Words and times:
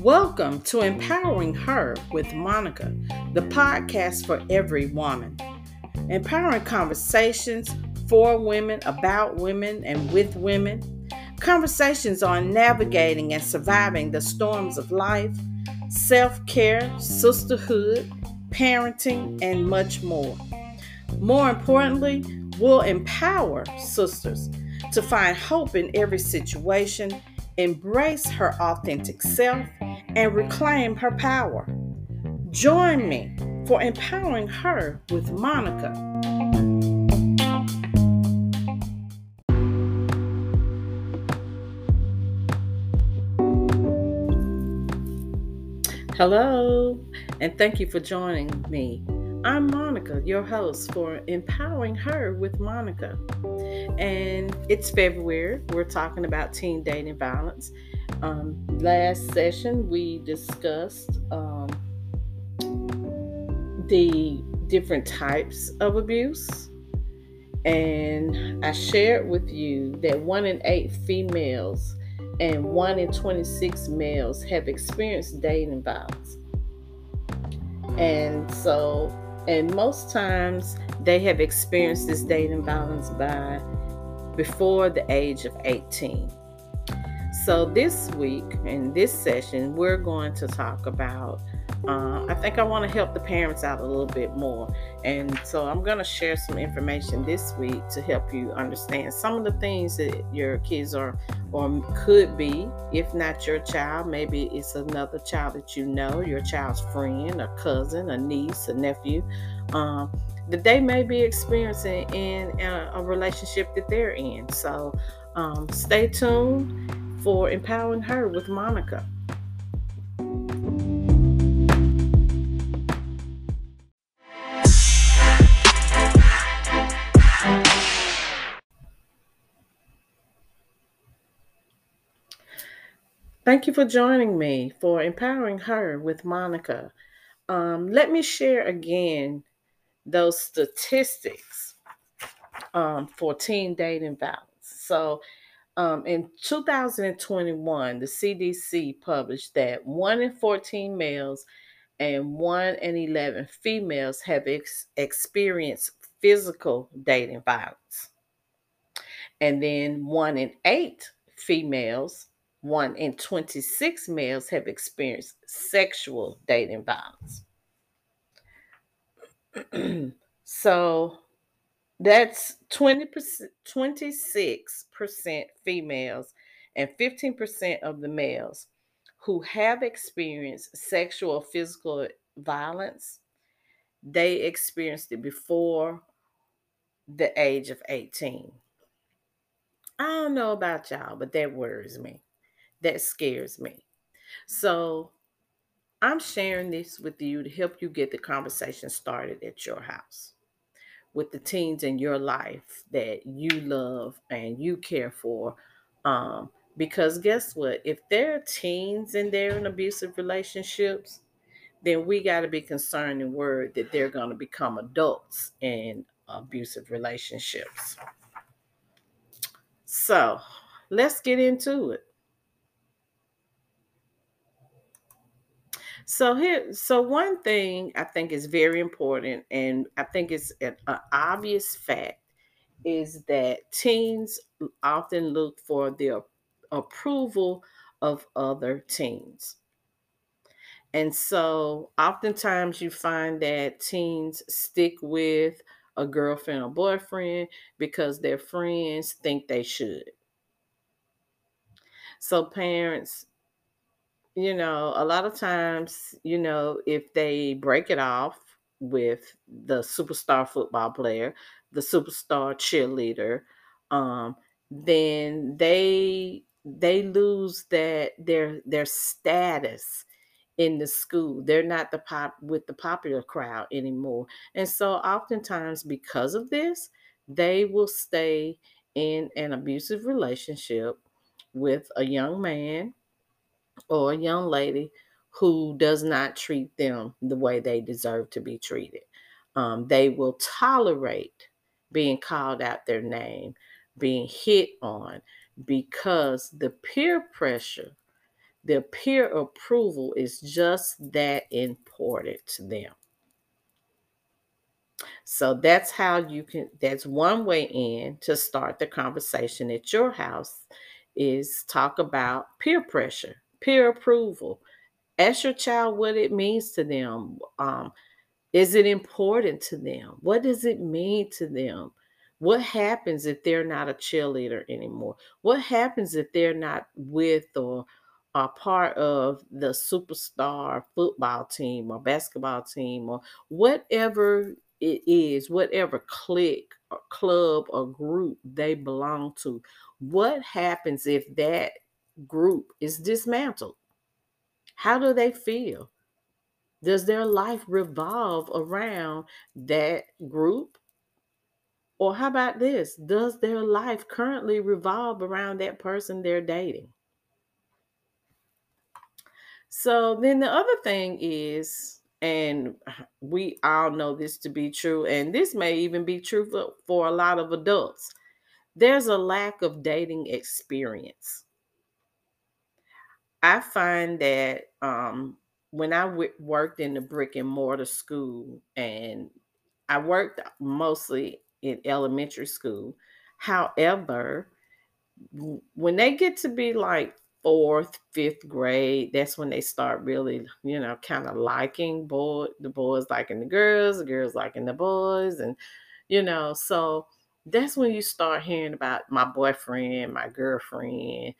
Welcome 0.00 0.62
to 0.62 0.80
Empowering 0.80 1.52
Her 1.52 1.94
with 2.10 2.32
Monica, 2.32 2.90
the 3.34 3.42
podcast 3.42 4.24
for 4.24 4.42
every 4.48 4.86
woman. 4.86 5.36
Empowering 6.08 6.64
conversations 6.64 7.68
for 8.08 8.38
women, 8.38 8.80
about 8.86 9.36
women, 9.36 9.84
and 9.84 10.10
with 10.10 10.34
women. 10.36 11.06
Conversations 11.38 12.22
on 12.22 12.50
navigating 12.50 13.34
and 13.34 13.42
surviving 13.42 14.10
the 14.10 14.22
storms 14.22 14.78
of 14.78 14.90
life, 14.90 15.36
self 15.90 16.46
care, 16.46 16.90
sisterhood, 16.98 18.10
parenting, 18.48 19.38
and 19.42 19.68
much 19.68 20.02
more. 20.02 20.34
More 21.18 21.50
importantly, 21.50 22.24
we'll 22.60 22.82
empower 22.82 23.64
sisters 23.78 24.50
to 24.92 25.02
find 25.02 25.36
hope 25.36 25.74
in 25.74 25.90
every 25.94 26.18
situation, 26.18 27.10
embrace 27.56 28.26
her 28.26 28.54
authentic 28.60 29.22
self, 29.22 29.66
and 30.14 30.34
reclaim 30.34 30.94
her 30.96 31.12
power. 31.12 31.66
Join 32.50 33.08
me 33.08 33.34
for 33.66 33.80
empowering 33.80 34.48
her 34.48 35.00
with 35.10 35.30
Monica. 35.30 35.94
Hello, 46.16 47.00
and 47.40 47.56
thank 47.56 47.80
you 47.80 47.86
for 47.86 47.98
joining 47.98 48.50
me. 48.68 49.02
I'm 49.42 49.68
Monica, 49.68 50.20
your 50.22 50.42
host 50.42 50.92
for 50.92 51.20
Empowering 51.26 51.94
Her 51.94 52.34
with 52.34 52.60
Monica. 52.60 53.18
And 53.98 54.54
it's 54.68 54.90
February. 54.90 55.62
We're 55.70 55.84
talking 55.84 56.26
about 56.26 56.52
teen 56.52 56.82
dating 56.82 57.16
violence. 57.16 57.72
Um, 58.20 58.62
last 58.68 59.32
session, 59.32 59.88
we 59.88 60.18
discussed 60.18 61.20
um, 61.30 61.68
the 63.88 64.44
different 64.66 65.06
types 65.06 65.70
of 65.80 65.96
abuse. 65.96 66.68
And 67.64 68.62
I 68.62 68.72
shared 68.72 69.26
with 69.26 69.48
you 69.48 69.92
that 70.02 70.20
one 70.20 70.44
in 70.44 70.60
eight 70.66 70.92
females 70.92 71.96
and 72.40 72.62
one 72.62 72.98
in 72.98 73.10
26 73.10 73.88
males 73.88 74.42
have 74.44 74.68
experienced 74.68 75.40
dating 75.40 75.82
violence. 75.82 76.36
And 77.96 78.50
so, 78.54 79.14
and 79.48 79.74
most 79.74 80.10
times 80.10 80.76
they 81.02 81.18
have 81.20 81.40
experienced 81.40 82.06
this 82.06 82.22
dating 82.22 82.64
violence 82.64 83.10
by 83.10 83.60
before 84.36 84.90
the 84.90 85.04
age 85.10 85.44
of 85.44 85.56
18. 85.64 86.30
So, 87.44 87.64
this 87.64 88.10
week 88.16 88.44
in 88.64 88.92
this 88.92 89.12
session, 89.12 89.74
we're 89.74 89.96
going 89.96 90.34
to 90.34 90.46
talk 90.46 90.86
about 90.86 91.40
uh, 91.88 92.26
I 92.26 92.34
think 92.34 92.58
I 92.58 92.62
want 92.62 92.86
to 92.86 92.94
help 92.94 93.14
the 93.14 93.20
parents 93.20 93.64
out 93.64 93.80
a 93.80 93.82
little 93.82 94.06
bit 94.06 94.36
more. 94.36 94.72
And 95.04 95.38
so 95.44 95.66
I'm 95.66 95.82
going 95.82 95.98
to 95.98 96.04
share 96.04 96.36
some 96.36 96.58
information 96.58 97.24
this 97.24 97.54
week 97.58 97.88
to 97.90 98.02
help 98.02 98.34
you 98.34 98.52
understand 98.52 99.14
some 99.14 99.34
of 99.34 99.44
the 99.44 99.58
things 99.60 99.96
that 99.96 100.22
your 100.32 100.58
kids 100.58 100.94
are 100.94 101.18
or 101.52 101.82
could 101.96 102.36
be, 102.36 102.68
if 102.92 103.12
not 103.12 103.46
your 103.46 103.58
child, 103.60 104.06
maybe 104.06 104.44
it's 104.52 104.74
another 104.74 105.18
child 105.18 105.54
that 105.54 105.76
you 105.76 105.84
know, 105.84 106.20
your 106.20 106.40
child's 106.40 106.80
friend, 106.80 107.40
a 107.40 107.48
cousin, 107.56 108.10
a 108.10 108.16
niece, 108.16 108.68
a 108.68 108.74
nephew, 108.74 109.22
um, 109.72 110.10
that 110.48 110.62
they 110.64 110.80
may 110.80 111.02
be 111.02 111.20
experiencing 111.20 112.08
in 112.14 112.60
a, 112.60 112.90
a 112.94 113.02
relationship 113.02 113.74
that 113.74 113.88
they're 113.88 114.12
in. 114.12 114.48
So 114.50 114.96
um, 115.34 115.68
stay 115.70 116.08
tuned 116.08 117.20
for 117.22 117.50
Empowering 117.50 118.02
Her 118.02 118.28
with 118.28 118.48
Monica. 118.48 119.04
Thank 133.42 133.66
you 133.66 133.72
for 133.72 133.86
joining 133.86 134.36
me 134.36 134.70
for 134.82 135.02
Empowering 135.02 135.60
Her 135.60 135.98
with 135.98 136.26
Monica. 136.26 136.92
Um, 137.48 137.90
let 137.90 138.12
me 138.12 138.20
share 138.20 138.66
again 138.66 139.42
those 140.04 140.38
statistics 140.38 141.76
um, 142.74 143.06
for 143.06 143.32
teen 143.32 143.74
dating 143.74 144.18
violence. 144.18 144.44
So, 144.60 145.22
um, 145.78 146.04
in 146.04 146.28
2021, 146.42 147.98
the 147.98 148.04
CDC 148.04 149.00
published 149.00 149.54
that 149.54 149.86
1 149.86 150.20
in 150.20 150.32
14 150.34 150.94
males 150.94 151.46
and 151.98 152.34
1 152.34 152.74
in 152.74 152.94
11 152.94 153.48
females 153.62 154.20
have 154.20 154.42
ex- 154.48 154.88
experienced 154.98 155.92
physical 156.20 156.90
dating 157.04 157.40
violence. 157.46 158.10
And 159.40 159.62
then 159.62 160.04
1 160.04 160.36
in 160.36 160.52
8 160.66 161.10
females 161.36 162.26
one 162.62 162.94
in 162.96 163.16
26 163.16 164.08
males 164.08 164.48
have 164.48 164.66
experienced 164.66 165.36
sexual 165.46 166.38
dating 166.46 166.84
violence. 166.84 167.44
so 170.44 171.18
that's 171.98 172.56
20%, 172.70 173.06
26% 173.66 175.44
females 175.64 176.34
and 176.76 176.88
15% 176.98 177.80
of 177.80 178.00
the 178.00 178.08
males 178.08 178.66
who 179.18 179.40
have 179.42 179.82
experienced 179.82 180.76
sexual 180.76 181.40
physical 181.40 182.06
violence. 182.38 183.20
They 184.02 184.42
experienced 184.42 185.12
it 185.12 185.20
before 185.20 186.00
the 187.06 187.38
age 187.40 187.70
of 187.70 187.82
18. 187.88 188.50
I 189.98 190.04
don't 190.04 190.34
know 190.34 190.52
about 190.52 190.90
y'all, 190.90 191.16
but 191.16 191.32
that 191.32 191.52
worries 191.52 191.98
me 191.98 192.22
that 192.82 193.00
scares 193.00 193.60
me. 193.60 193.84
So 194.46 195.10
I'm 196.02 196.18
sharing 196.18 196.70
this 196.70 196.98
with 196.98 197.20
you 197.20 197.42
to 197.42 197.50
help 197.50 197.82
you 197.82 197.88
get 197.88 198.10
the 198.10 198.18
conversation 198.18 198.88
started 198.88 199.42
at 199.42 199.66
your 199.66 199.80
house 199.80 200.34
with 201.12 201.32
the 201.32 201.38
teens 201.38 201.82
in 201.82 201.98
your 201.98 202.18
life 202.18 202.84
that 202.92 203.26
you 203.26 203.50
love 203.62 204.20
and 204.30 204.58
you 204.58 204.76
care 204.76 205.10
for. 205.10 205.56
Um, 206.04 206.50
because 206.76 207.18
guess 207.18 207.54
what? 207.56 207.82
If 207.84 207.98
there 208.10 208.36
are 208.36 208.42
teens 208.46 209.14
and 209.14 209.32
they're 209.32 209.58
in 209.58 209.66
abusive 209.66 210.16
relationships, 210.16 211.20
then 211.82 212.06
we 212.06 212.22
got 212.22 212.40
to 212.40 212.48
be 212.48 212.60
concerned 212.60 213.22
and 213.22 213.32
worried 213.32 213.74
that 213.74 213.90
they're 213.90 214.08
going 214.08 214.28
to 214.28 214.34
become 214.34 214.78
adults 214.78 215.52
in 215.60 216.04
abusive 216.28 216.90
relationships. 216.90 217.96
So 219.84 220.38
let's 220.90 221.20
get 221.20 221.40
into 221.40 221.90
it. 221.90 222.04
So 226.10 226.34
here, 226.34 226.72
so 226.72 227.00
one 227.02 227.40
thing 227.42 227.92
I 227.94 228.04
think 228.04 228.32
is 228.32 228.46
very 228.46 228.80
important, 228.80 229.46
and 229.50 229.86
I 229.96 230.02
think 230.04 230.30
it's 230.32 230.50
an, 230.60 230.76
an 230.88 230.98
obvious 231.12 231.76
fact, 231.76 232.22
is 232.84 233.24
that 233.26 233.72
teens 233.72 234.40
often 234.82 235.28
look 235.30 235.60
for 235.60 235.90
the 235.90 236.22
approval 236.72 237.64
of 238.02 238.26
other 238.36 238.80
teens. 238.80 239.56
And 240.92 241.14
so 241.14 241.90
oftentimes 241.98 242.80
you 242.80 242.90
find 242.90 243.40
that 243.42 243.80
teens 243.80 244.42
stick 244.52 244.94
with 245.02 245.60
a 245.96 246.06
girlfriend 246.06 246.62
or 246.62 246.70
boyfriend 246.70 247.48
because 247.78 248.20
their 248.20 248.38
friends 248.38 249.12
think 249.12 249.48
they 249.48 249.62
should. 249.62 250.10
So 252.20 252.44
parents, 252.44 253.26
you 254.34 254.54
know, 254.54 254.92
a 254.96 255.04
lot 255.04 255.24
of 255.24 255.34
times, 255.34 256.14
you 256.22 256.38
know, 256.38 256.80
if 256.86 257.12
they 257.14 257.54
break 257.54 257.90
it 257.90 257.98
off 257.98 258.38
with 258.78 259.34
the 259.48 259.80
superstar 259.80 260.48
football 260.48 260.90
player, 260.90 261.34
the 261.72 261.80
superstar 261.80 262.54
cheerleader, 262.54 263.42
um, 263.90 264.36
then 264.70 265.56
they 265.56 266.44
they 266.64 267.02
lose 267.02 267.64
that 267.70 268.12
their 268.18 268.60
their 268.64 268.84
status 268.86 270.04
in 270.58 270.78
the 270.78 270.86
school. 270.86 271.42
They're 271.44 271.62
not 271.64 271.90
the 271.90 271.98
pop 271.98 272.36
with 272.42 272.66
the 272.66 272.74
popular 272.74 273.22
crowd 273.22 273.66
anymore. 273.72 274.26
And 274.54 274.68
so 274.68 274.94
oftentimes 274.94 275.82
because 275.82 276.34
of 276.34 276.50
this, 276.50 276.90
they 277.28 277.64
will 277.64 277.88
stay 277.88 278.58
in 278.94 279.30
an 279.36 279.52
abusive 279.52 280.04
relationship 280.06 280.98
with 281.54 281.88
a 281.96 282.04
young 282.04 282.40
man 282.40 282.94
or 283.88 284.12
a 284.12 284.16
young 284.16 284.46
lady 284.46 284.90
who 285.30 285.76
does 285.78 286.02
not 286.02 286.36
treat 286.36 286.76
them 286.76 287.14
the 287.22 287.36
way 287.36 287.60
they 287.60 287.80
deserve 287.80 288.30
to 288.30 288.40
be 288.40 288.58
treated. 288.58 289.02
Um, 289.56 289.86
they 289.88 290.08
will 290.10 290.34
tolerate 290.34 291.48
being 291.92 292.18
called 292.20 292.62
out 292.62 292.86
their 292.86 293.02
name. 293.02 293.54
being 293.98 294.28
hit 294.28 294.70
on 294.82 295.22
because 295.64 296.50
the 296.58 296.70
peer 296.70 297.24
pressure, 297.32 297.96
the 298.64 298.82
peer 298.92 299.28
approval 299.28 300.14
is 300.16 300.40
just 300.40 300.96
that 301.12 301.44
important 301.50 302.38
to 302.46 302.62
them. 302.64 302.92
So 305.24 305.54
that's 305.54 305.90
how 305.90 306.18
you 306.18 306.42
can, 306.42 306.68
that's 306.80 307.06
one 307.06 307.44
way 307.44 307.62
in 307.64 308.18
to 308.22 308.36
start 308.36 308.78
the 308.78 308.86
conversation 308.86 309.70
at 309.70 309.92
your 309.92 310.10
house 310.10 310.66
is 311.16 311.64
talk 311.68 311.98
about 311.98 312.58
peer 312.58 312.82
pressure, 312.82 313.39
peer 313.60 313.88
approval. 313.88 314.60
Ask 315.18 315.44
your 315.44 315.52
child 315.52 315.98
what 315.98 316.16
it 316.16 316.32
means 316.32 316.72
to 316.72 316.84
them. 316.84 317.38
Um, 317.58 317.92
is 318.52 318.74
it 318.74 318.86
important 318.86 319.60
to 319.62 319.76
them? 319.76 320.16
What 320.20 320.42
does 320.42 320.64
it 320.64 320.80
mean 320.80 321.30
to 321.38 321.46
them? 321.46 321.92
What 322.38 322.62
happens 322.62 323.26
if 323.26 323.44
they're 323.44 323.64
not 323.64 323.88
a 323.88 323.94
cheerleader 323.94 324.64
anymore? 324.68 325.16
What 325.42 325.60
happens 325.60 326.14
if 326.14 326.32
they're 326.32 326.54
not 326.54 326.86
with 326.96 327.44
or 327.54 327.84
are 328.34 328.48
part 328.48 328.96
of 328.96 329.42
the 329.50 329.68
superstar 329.68 330.84
football 330.94 331.44
team 331.44 331.90
or 331.90 332.00
basketball 332.00 332.62
team 332.62 333.08
or 333.10 333.20
whatever 333.48 334.54
it 334.80 335.02
is, 335.06 335.50
whatever 335.50 336.02
clique 336.06 336.72
or 336.90 337.00
club 337.10 337.66
or 337.68 337.86
group 337.88 338.38
they 338.42 338.74
belong 338.74 339.34
to? 339.42 339.60
What 339.98 340.42
happens 340.42 341.06
if 341.06 341.24
that 341.36 341.72
group 342.26 342.72
is 342.80 342.98
dismantled? 342.98 343.76
How 344.76 344.98
do 344.98 345.12
they 345.12 345.32
feel? 345.32 345.90
Does 346.82 347.04
their 347.04 347.26
life 347.26 347.62
revolve 347.68 348.50
around 348.54 349.26
that 349.54 350.04
group? 350.28 350.78
Or 351.98 352.14
how 352.14 352.28
about 352.28 352.58
this? 352.58 352.94
Does 352.94 353.38
their 353.40 353.62
life 353.62 354.08
currently 354.08 354.60
revolve 354.60 355.20
around 355.20 355.60
that 355.60 355.78
person 355.78 356.22
they're 356.22 356.40
dating? 356.40 356.88
So 359.68 360.18
then 360.20 360.40
the 360.40 360.50
other 360.50 360.76
thing 360.82 361.18
is, 361.20 362.00
and 362.22 362.74
we 363.20 363.58
all 363.62 363.90
know 363.90 364.14
this 364.14 364.38
to 364.38 364.48
be 364.48 364.70
true, 364.70 365.06
and 365.06 365.34
this 365.34 365.54
may 365.54 365.76
even 365.76 366.04
be 366.04 366.20
true 366.20 366.44
for, 366.44 366.72
for 366.86 367.06
a 367.06 367.12
lot 367.12 367.38
of 367.38 367.52
adults, 367.52 368.12
there's 368.74 369.06
a 369.06 369.18
lack 369.18 369.62
of 369.62 369.82
dating 369.82 370.26
experience. 370.26 371.44
I 373.42 373.60
find 373.60 374.18
that 374.20 374.64
um, 374.82 375.36
when 375.70 375.92
I 375.92 376.02
w- 376.04 376.32
worked 376.38 376.80
in 376.80 376.94
the 376.94 377.00
brick 377.00 377.36
and 377.36 377.48
mortar 377.48 377.84
school, 377.84 378.60
and 378.76 379.30
I 379.88 379.98
worked 379.98 380.40
mostly 380.60 381.40
in 381.62 381.80
elementary 381.84 382.46
school. 382.46 382.96
However, 383.38 384.48
when 385.74 385.96
they 385.96 386.16
get 386.16 386.36
to 386.38 386.48
be 386.48 386.72
like 386.72 387.14
fourth, 387.42 387.98
fifth 388.12 388.46
grade, 388.48 389.10
that's 389.12 389.38
when 389.38 389.50
they 389.50 389.60
start 389.60 390.02
really, 390.02 390.46
you 390.62 390.80
know, 390.80 390.96
kind 391.02 391.26
of 391.26 391.36
liking 391.36 392.06
boy, 392.06 392.46
the 392.60 392.68
boys 392.68 393.06
liking 393.10 393.40
the 393.40 393.46
girls, 393.46 393.98
the 393.98 394.04
girls 394.04 394.34
liking 394.34 394.64
the 394.64 394.72
boys, 394.72 395.40
and 395.40 395.56
you 396.08 396.22
know, 396.22 396.52
so 396.54 397.06
that's 397.46 397.76
when 397.76 397.92
you 397.92 398.02
start 398.02 398.42
hearing 398.42 398.74
about 398.74 399.02
my 399.10 399.24
boyfriend, 399.24 400.12
my 400.12 400.28
girlfriend. 400.28 401.34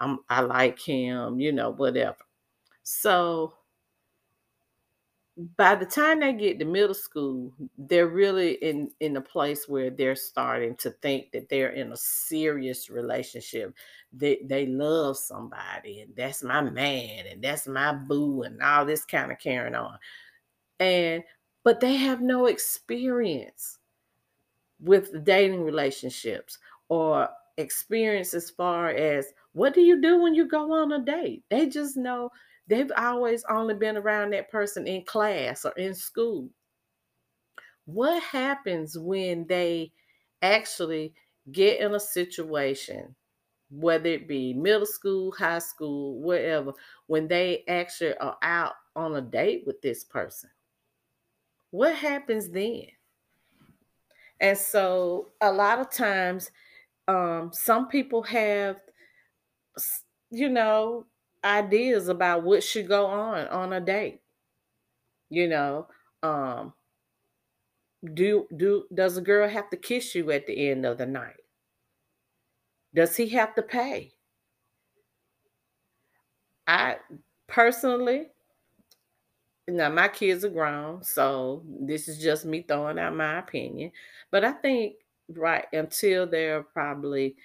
I'm, 0.00 0.20
I 0.28 0.40
like 0.40 0.78
him, 0.80 1.40
you 1.40 1.52
know, 1.52 1.70
whatever. 1.72 2.16
So 2.82 3.54
by 5.56 5.74
the 5.74 5.86
time 5.86 6.20
they 6.20 6.32
get 6.32 6.58
to 6.58 6.64
middle 6.64 6.94
school, 6.94 7.52
they're 7.78 8.08
really 8.08 8.54
in 8.54 8.90
in 9.00 9.16
a 9.16 9.20
place 9.20 9.68
where 9.68 9.90
they're 9.90 10.16
starting 10.16 10.76
to 10.76 10.90
think 10.90 11.32
that 11.32 11.48
they're 11.48 11.70
in 11.70 11.92
a 11.92 11.96
serious 11.96 12.90
relationship. 12.90 13.74
They 14.12 14.40
they 14.44 14.66
love 14.66 15.16
somebody, 15.16 16.00
and 16.00 16.14
that's 16.16 16.42
my 16.42 16.60
man, 16.62 17.26
and 17.26 17.42
that's 17.42 17.66
my 17.66 17.92
boo, 17.94 18.42
and 18.42 18.60
all 18.62 18.84
this 18.84 19.04
kind 19.04 19.32
of 19.32 19.38
carrying 19.38 19.74
on. 19.74 19.98
And 20.78 21.22
but 21.64 21.80
they 21.80 21.96
have 21.96 22.20
no 22.20 22.46
experience 22.46 23.78
with 24.80 25.24
dating 25.24 25.62
relationships 25.62 26.58
or 26.88 27.28
experience 27.56 28.34
as 28.34 28.50
far 28.50 28.88
as 28.90 29.32
what 29.52 29.74
do 29.74 29.80
you 29.80 30.00
do 30.00 30.22
when 30.22 30.34
you 30.34 30.46
go 30.48 30.72
on 30.72 30.92
a 30.92 31.04
date? 31.04 31.42
They 31.50 31.68
just 31.68 31.96
know 31.96 32.30
they've 32.66 32.92
always 32.96 33.44
only 33.48 33.74
been 33.74 33.96
around 33.96 34.32
that 34.32 34.50
person 34.50 34.86
in 34.86 35.04
class 35.04 35.64
or 35.64 35.72
in 35.72 35.94
school. 35.94 36.50
What 37.84 38.22
happens 38.22 38.96
when 38.96 39.46
they 39.48 39.92
actually 40.42 41.14
get 41.50 41.80
in 41.80 41.94
a 41.94 42.00
situation, 42.00 43.14
whether 43.70 44.08
it 44.08 44.28
be 44.28 44.54
middle 44.54 44.86
school, 44.86 45.32
high 45.32 45.58
school, 45.58 46.20
wherever, 46.20 46.72
when 47.06 47.26
they 47.26 47.64
actually 47.66 48.16
are 48.18 48.36
out 48.42 48.74
on 48.94 49.16
a 49.16 49.20
date 49.20 49.64
with 49.66 49.80
this 49.82 50.04
person? 50.04 50.50
What 51.70 51.94
happens 51.96 52.48
then? 52.50 52.86
And 54.40 54.56
so 54.56 55.28
a 55.40 55.52
lot 55.52 55.80
of 55.80 55.90
times, 55.90 56.50
um, 57.08 57.50
some 57.52 57.88
people 57.88 58.22
have, 58.22 58.76
you 60.30 60.48
know, 60.48 61.06
ideas 61.44 62.08
about 62.08 62.42
what 62.42 62.62
should 62.62 62.88
go 62.88 63.06
on 63.06 63.46
on 63.48 63.72
a 63.72 63.80
date. 63.80 64.20
You 65.30 65.48
know, 65.48 65.88
um, 66.22 66.74
do 68.14 68.46
do 68.56 68.86
does 68.92 69.16
a 69.16 69.22
girl 69.22 69.48
have 69.48 69.70
to 69.70 69.76
kiss 69.76 70.14
you 70.14 70.30
at 70.30 70.46
the 70.46 70.68
end 70.70 70.84
of 70.84 70.98
the 70.98 71.06
night? 71.06 71.40
Does 72.94 73.16
he 73.16 73.30
have 73.30 73.56
to 73.56 73.62
pay? 73.62 74.14
I 76.66 76.98
personally, 77.46 78.30
now 79.68 79.88
my 79.88 80.08
kids 80.08 80.44
are 80.44 80.48
grown, 80.50 81.02
so 81.02 81.62
this 81.66 82.08
is 82.08 82.18
just 82.20 82.44
me 82.44 82.62
throwing 82.62 82.98
out 82.98 83.14
my 83.14 83.38
opinion. 83.38 83.92
But 84.30 84.44
I 84.44 84.52
think 84.52 84.96
right 85.28 85.66
until 85.72 86.26
they're 86.26 86.62
probably 86.62 87.36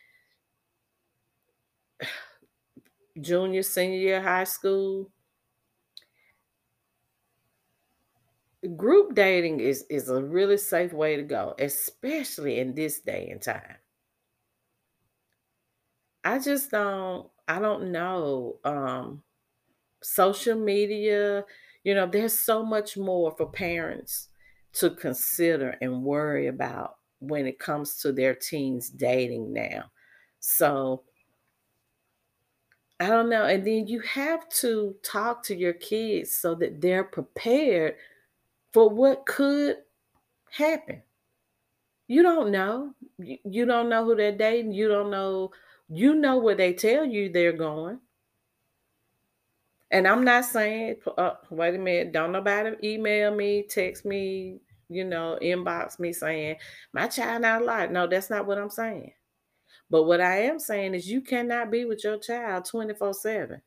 junior, 3.19 3.63
senior 3.63 3.97
year 3.97 4.21
high 4.21 4.43
school, 4.45 5.11
group 8.75 9.13
dating 9.15 9.59
is 9.59 9.83
is 9.89 10.09
a 10.09 10.23
really 10.23 10.57
safe 10.57 10.93
way 10.93 11.15
to 11.15 11.23
go, 11.23 11.55
especially 11.59 12.59
in 12.59 12.73
this 12.75 12.99
day 13.01 13.29
and 13.29 13.41
time. 13.41 13.77
I 16.23 16.39
just 16.39 16.71
don't 16.71 17.29
I 17.47 17.59
don't 17.59 17.91
know. 17.91 18.59
Um 18.63 19.23
social 20.03 20.57
media, 20.59 21.45
you 21.83 21.95
know, 21.95 22.07
there's 22.07 22.37
so 22.37 22.63
much 22.65 22.97
more 22.97 23.35
for 23.37 23.49
parents 23.51 24.29
to 24.73 24.91
consider 24.91 25.77
and 25.81 26.03
worry 26.03 26.47
about 26.47 26.99
when 27.19 27.47
it 27.47 27.59
comes 27.59 27.97
to 28.01 28.13
their 28.13 28.35
teens 28.35 28.89
dating 28.89 29.53
now. 29.53 29.91
So 30.39 31.05
I 32.99 33.07
don't 33.07 33.29
know. 33.29 33.45
And 33.45 33.65
then 33.65 33.87
you 33.87 33.99
have 34.01 34.47
to 34.61 34.95
talk 35.03 35.43
to 35.43 35.55
your 35.55 35.73
kids 35.73 36.31
so 36.31 36.55
that 36.55 36.79
they're 36.79 37.03
prepared 37.03 37.95
for 38.71 38.89
what 38.89 39.25
could 39.25 39.77
happen. 40.49 41.01
You 42.07 42.23
don't 42.23 42.51
know. 42.51 42.93
You, 43.17 43.65
don't 43.65 43.89
know 43.89 44.05
who 44.05 44.15
they're 44.15 44.37
dating. 44.37 44.73
You 44.73 44.87
don't 44.87 45.09
know. 45.09 45.51
You 45.89 46.15
know 46.15 46.37
where 46.37 46.55
they 46.55 46.73
tell 46.73 47.05
you 47.05 47.29
they're 47.29 47.51
going. 47.51 47.99
And 49.91 50.07
I'm 50.07 50.23
not 50.23 50.45
saying, 50.45 50.97
uh, 51.17 51.35
wait 51.49 51.75
a 51.75 51.77
minute, 51.77 52.11
don't 52.11 52.31
nobody 52.31 52.75
email 52.83 53.33
me, 53.33 53.63
text 53.63 54.03
me, 54.03 54.59
you 54.89 55.03
know, 55.03 55.37
inbox 55.41 55.99
me 55.99 56.11
saying, 56.11 56.57
my 56.91 57.07
child 57.07 57.43
not 57.43 57.61
alive. 57.61 57.91
No, 57.91 58.07
that's 58.07 58.29
not 58.29 58.45
what 58.45 58.57
I'm 58.57 58.69
saying. 58.69 59.11
But 59.89 60.03
what 60.03 60.21
I 60.21 60.43
am 60.43 60.59
saying 60.59 60.95
is 60.95 61.09
you 61.09 61.21
cannot 61.21 61.71
be 61.71 61.85
with 61.85 62.03
your 62.03 62.17
child 62.17 62.65
24 62.65 63.13
7. 63.13 63.61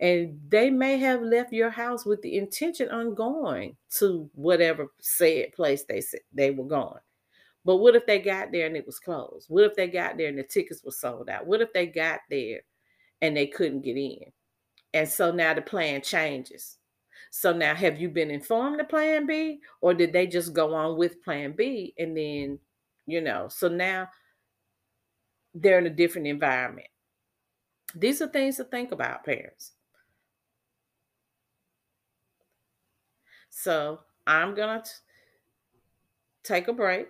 And 0.00 0.40
they 0.48 0.70
may 0.70 0.96
have 0.98 1.20
left 1.20 1.52
your 1.52 1.70
house 1.70 2.06
with 2.06 2.22
the 2.22 2.38
intention 2.38 2.88
on 2.88 3.14
going 3.14 3.76
to 3.98 4.30
whatever 4.34 4.88
said 5.00 5.52
place 5.52 5.84
they 5.84 6.00
said 6.00 6.20
they 6.32 6.50
were 6.50 6.64
going. 6.64 7.00
But 7.64 7.76
what 7.76 7.96
if 7.96 8.06
they 8.06 8.20
got 8.20 8.52
there 8.52 8.66
and 8.66 8.76
it 8.76 8.86
was 8.86 9.00
closed? 9.00 9.46
What 9.48 9.64
if 9.64 9.74
they 9.74 9.88
got 9.88 10.16
there 10.16 10.28
and 10.28 10.38
the 10.38 10.44
tickets 10.44 10.84
were 10.84 10.92
sold 10.92 11.28
out? 11.28 11.46
What 11.46 11.60
if 11.60 11.72
they 11.72 11.86
got 11.86 12.20
there 12.30 12.60
and 13.20 13.36
they 13.36 13.48
couldn't 13.48 13.82
get 13.82 13.96
in? 13.96 14.32
And 14.94 15.08
so 15.08 15.32
now 15.32 15.52
the 15.52 15.62
plan 15.62 16.00
changes. 16.00 16.78
So 17.30 17.52
now 17.52 17.74
have 17.74 18.00
you 18.00 18.08
been 18.08 18.30
informed 18.30 18.80
of 18.80 18.88
plan 18.88 19.26
B 19.26 19.58
or 19.80 19.94
did 19.94 20.12
they 20.12 20.26
just 20.26 20.52
go 20.52 20.74
on 20.74 20.96
with 20.96 21.22
plan 21.22 21.52
B 21.52 21.92
and 21.98 22.16
then, 22.16 22.60
you 23.06 23.20
know, 23.20 23.48
so 23.48 23.68
now 23.68 24.08
they're 25.56 25.78
in 25.78 25.86
a 25.86 25.90
different 25.90 26.26
environment. 26.26 26.88
These 27.94 28.20
are 28.20 28.28
things 28.28 28.56
to 28.56 28.64
think 28.64 28.92
about, 28.92 29.24
parents. 29.24 29.72
So 33.48 34.00
I'm 34.26 34.54
going 34.54 34.82
to 34.82 34.90
take 36.42 36.68
a 36.68 36.72
break. 36.72 37.08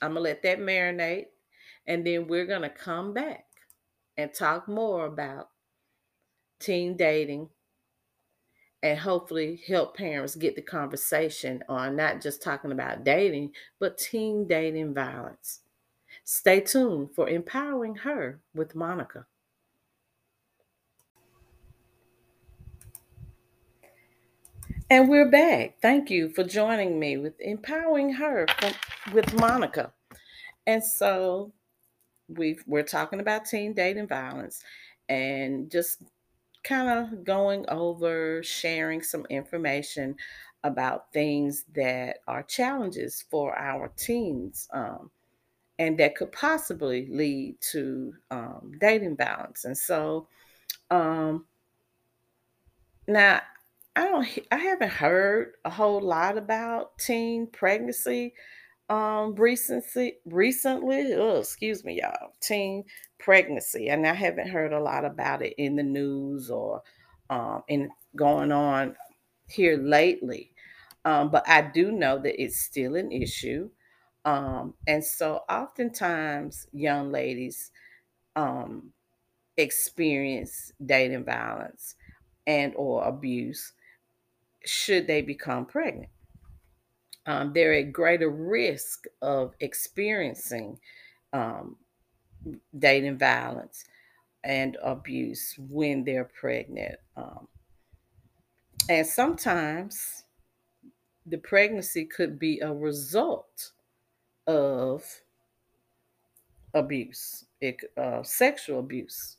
I'm 0.00 0.14
going 0.14 0.24
to 0.24 0.30
let 0.30 0.42
that 0.42 0.58
marinate. 0.58 1.26
And 1.86 2.06
then 2.06 2.26
we're 2.26 2.46
going 2.46 2.62
to 2.62 2.70
come 2.70 3.12
back 3.12 3.44
and 4.16 4.32
talk 4.32 4.68
more 4.68 5.06
about 5.06 5.50
teen 6.60 6.96
dating 6.96 7.48
and 8.82 8.98
hopefully 8.98 9.62
help 9.66 9.96
parents 9.96 10.34
get 10.34 10.56
the 10.56 10.62
conversation 10.62 11.62
on 11.68 11.96
not 11.96 12.22
just 12.22 12.42
talking 12.42 12.72
about 12.72 13.04
dating, 13.04 13.52
but 13.78 13.98
teen 13.98 14.46
dating 14.46 14.94
violence. 14.94 15.60
Stay 16.32 16.60
tuned 16.60 17.10
for 17.12 17.28
Empowering 17.28 17.96
Her 17.96 18.38
with 18.54 18.76
Monica. 18.76 19.26
And 24.88 25.08
we're 25.08 25.28
back. 25.28 25.80
Thank 25.82 26.08
you 26.08 26.28
for 26.28 26.44
joining 26.44 27.00
me 27.00 27.16
with 27.16 27.34
Empowering 27.40 28.12
Her 28.12 28.46
from, 28.60 28.72
with 29.12 29.34
Monica. 29.40 29.92
And 30.68 30.84
so 30.84 31.52
we 32.28 32.60
we're 32.64 32.84
talking 32.84 33.18
about 33.18 33.46
teen 33.46 33.72
dating 33.72 34.06
violence 34.06 34.62
and 35.08 35.68
just 35.68 36.00
kind 36.62 36.88
of 36.88 37.24
going 37.24 37.64
over 37.68 38.40
sharing 38.44 39.02
some 39.02 39.26
information 39.30 40.14
about 40.62 41.12
things 41.12 41.64
that 41.74 42.18
are 42.28 42.44
challenges 42.44 43.24
for 43.28 43.58
our 43.58 43.88
teens 43.96 44.68
um, 44.72 45.10
and 45.80 45.96
that 45.96 46.14
could 46.14 46.30
possibly 46.30 47.06
lead 47.10 47.56
to 47.72 48.12
um, 48.30 48.72
dating 48.78 49.16
violence. 49.16 49.64
And 49.64 49.76
so 49.76 50.28
um, 50.90 51.46
now 53.08 53.40
I 53.96 54.04
don't 54.04 54.28
I 54.52 54.56
haven't 54.56 54.92
heard 54.92 55.54
a 55.64 55.70
whole 55.70 56.02
lot 56.02 56.36
about 56.36 56.98
teen 56.98 57.46
pregnancy 57.46 58.34
um 58.90 59.34
recently 59.36 60.18
recently. 60.26 61.14
Oh 61.14 61.38
excuse 61.38 61.82
me 61.82 61.98
y'all. 62.02 62.34
Teen 62.40 62.84
pregnancy. 63.18 63.88
And 63.88 64.06
I 64.06 64.12
haven't 64.12 64.48
heard 64.50 64.74
a 64.74 64.82
lot 64.82 65.06
about 65.06 65.40
it 65.40 65.54
in 65.56 65.76
the 65.76 65.82
news 65.82 66.50
or 66.50 66.82
um 67.30 67.62
in 67.68 67.88
going 68.14 68.52
on 68.52 68.96
here 69.48 69.78
lately. 69.78 70.52
Um 71.06 71.30
but 71.30 71.48
I 71.48 71.62
do 71.62 71.90
know 71.90 72.18
that 72.18 72.40
it's 72.40 72.60
still 72.60 72.96
an 72.96 73.10
issue 73.10 73.70
um 74.24 74.74
and 74.86 75.04
so 75.04 75.42
oftentimes 75.48 76.66
young 76.72 77.10
ladies 77.10 77.70
um 78.36 78.92
experience 79.56 80.72
dating 80.84 81.24
violence 81.24 81.96
and 82.46 82.74
or 82.76 83.04
abuse 83.06 83.72
should 84.64 85.06
they 85.06 85.22
become 85.22 85.66
pregnant. 85.66 86.10
Um, 87.26 87.52
they're 87.52 87.74
at 87.74 87.92
greater 87.92 88.30
risk 88.30 89.06
of 89.22 89.54
experiencing 89.60 90.80
um, 91.32 91.76
dating 92.76 93.18
violence 93.18 93.84
and 94.42 94.76
abuse 94.82 95.54
when 95.58 96.04
they're 96.04 96.24
pregnant. 96.24 96.98
Um, 97.16 97.46
and 98.88 99.06
sometimes 99.06 100.24
the 101.26 101.38
pregnancy 101.38 102.06
could 102.06 102.38
be 102.38 102.60
a 102.60 102.72
result 102.72 103.72
of 104.46 105.22
abuse, 106.74 107.44
it, 107.60 107.76
uh, 107.96 108.22
sexual 108.22 108.80
abuse. 108.80 109.36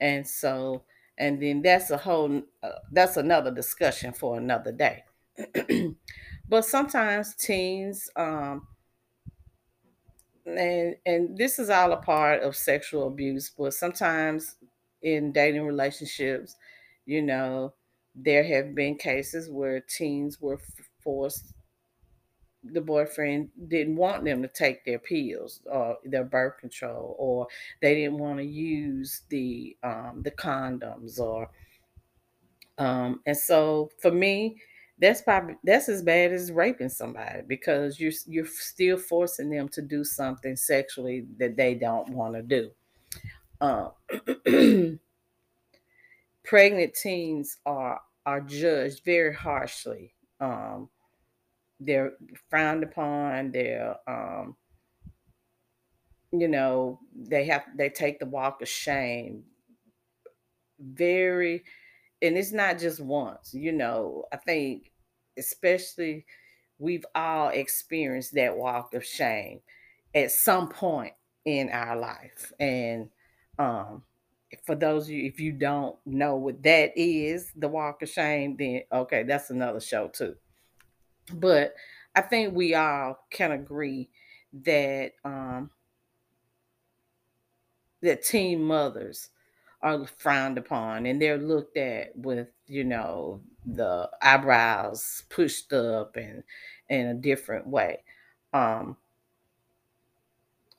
And 0.00 0.26
so 0.26 0.84
and 1.16 1.40
then 1.40 1.62
that's 1.62 1.90
a 1.90 1.96
whole 1.98 2.42
uh, 2.62 2.72
that's 2.90 3.16
another 3.16 3.52
discussion 3.52 4.12
for 4.12 4.36
another 4.36 4.72
day 4.72 5.04
but 6.48 6.64
sometimes 6.64 7.36
teens 7.36 8.10
um 8.16 8.66
and 10.46 10.96
and 11.06 11.38
this 11.38 11.58
is 11.58 11.70
all 11.70 11.92
a 11.92 11.96
part 11.96 12.42
of 12.42 12.54
sexual 12.56 13.06
abuse 13.06 13.50
but 13.56 13.72
sometimes 13.72 14.56
in 15.02 15.32
dating 15.32 15.62
relationships 15.66 16.56
you 17.06 17.22
know 17.22 17.72
there 18.14 18.44
have 18.44 18.74
been 18.74 18.96
cases 18.96 19.48
where 19.50 19.80
teens 19.80 20.40
were 20.40 20.60
forced 21.00 21.53
the 22.72 22.80
boyfriend 22.80 23.48
didn't 23.68 23.96
want 23.96 24.24
them 24.24 24.42
to 24.42 24.48
take 24.48 24.84
their 24.84 24.98
pills 24.98 25.60
or 25.66 25.98
their 26.04 26.24
birth 26.24 26.58
control 26.58 27.14
or 27.18 27.46
they 27.82 27.94
didn't 27.94 28.18
want 28.18 28.38
to 28.38 28.44
use 28.44 29.22
the 29.28 29.76
um, 29.82 30.20
the 30.24 30.30
condoms 30.30 31.18
or 31.18 31.50
um, 32.78 33.20
and 33.26 33.36
so 33.36 33.90
for 34.00 34.10
me 34.10 34.56
that's 34.98 35.22
probably 35.22 35.56
that's 35.64 35.88
as 35.88 36.02
bad 36.02 36.32
as 36.32 36.52
raping 36.52 36.88
somebody 36.88 37.42
because 37.46 37.98
you're 37.98 38.12
you're 38.26 38.46
still 38.46 38.96
forcing 38.96 39.50
them 39.50 39.68
to 39.68 39.82
do 39.82 40.04
something 40.04 40.54
sexually 40.56 41.26
that 41.38 41.56
they 41.56 41.74
don't 41.74 42.08
want 42.10 42.34
to 42.34 42.42
do. 42.42 42.70
Uh, 43.60 43.88
pregnant 46.44 46.94
teens 46.94 47.58
are 47.66 48.00
are 48.24 48.40
judged 48.40 49.04
very 49.04 49.34
harshly 49.34 50.14
um, 50.40 50.88
they're 51.80 52.12
frowned 52.48 52.82
upon 52.82 53.50
they're 53.50 53.96
um 54.08 54.56
you 56.32 56.48
know 56.48 56.98
they 57.14 57.44
have 57.44 57.64
they 57.76 57.88
take 57.88 58.18
the 58.18 58.26
walk 58.26 58.62
of 58.62 58.68
shame 58.68 59.44
very 60.78 61.62
and 62.22 62.36
it's 62.36 62.52
not 62.52 62.78
just 62.78 63.00
once 63.00 63.54
you 63.54 63.72
know 63.72 64.24
i 64.32 64.36
think 64.36 64.92
especially 65.36 66.24
we've 66.78 67.06
all 67.14 67.48
experienced 67.48 68.34
that 68.34 68.56
walk 68.56 68.94
of 68.94 69.04
shame 69.04 69.60
at 70.14 70.30
some 70.30 70.68
point 70.68 71.12
in 71.44 71.68
our 71.70 71.96
life. 71.96 72.52
And 72.58 73.10
um 73.58 74.02
for 74.66 74.74
those 74.74 75.04
of 75.04 75.10
you 75.10 75.24
if 75.24 75.40
you 75.40 75.52
don't 75.52 75.96
know 76.06 76.36
what 76.36 76.62
that 76.62 76.92
is 76.96 77.52
the 77.56 77.66
walk 77.66 78.02
of 78.02 78.08
shame 78.08 78.56
then 78.56 78.82
okay 78.92 79.24
that's 79.24 79.50
another 79.50 79.80
show 79.80 80.06
too 80.08 80.34
but 81.32 81.74
I 82.14 82.20
think 82.20 82.54
we 82.54 82.74
all 82.74 83.18
can 83.30 83.52
agree 83.52 84.10
that 84.64 85.12
um, 85.24 85.70
that 88.02 88.22
teen 88.22 88.62
mothers 88.62 89.30
are 89.82 90.06
frowned 90.06 90.58
upon 90.58 91.06
and 91.06 91.20
they're 91.20 91.38
looked 91.38 91.76
at 91.76 92.16
with 92.16 92.48
you 92.66 92.84
know 92.84 93.40
the 93.66 94.08
eyebrows 94.22 95.24
pushed 95.28 95.72
up 95.72 96.16
and 96.16 96.42
in 96.88 97.06
a 97.06 97.14
different 97.14 97.66
way. 97.66 98.02
Um, 98.52 98.96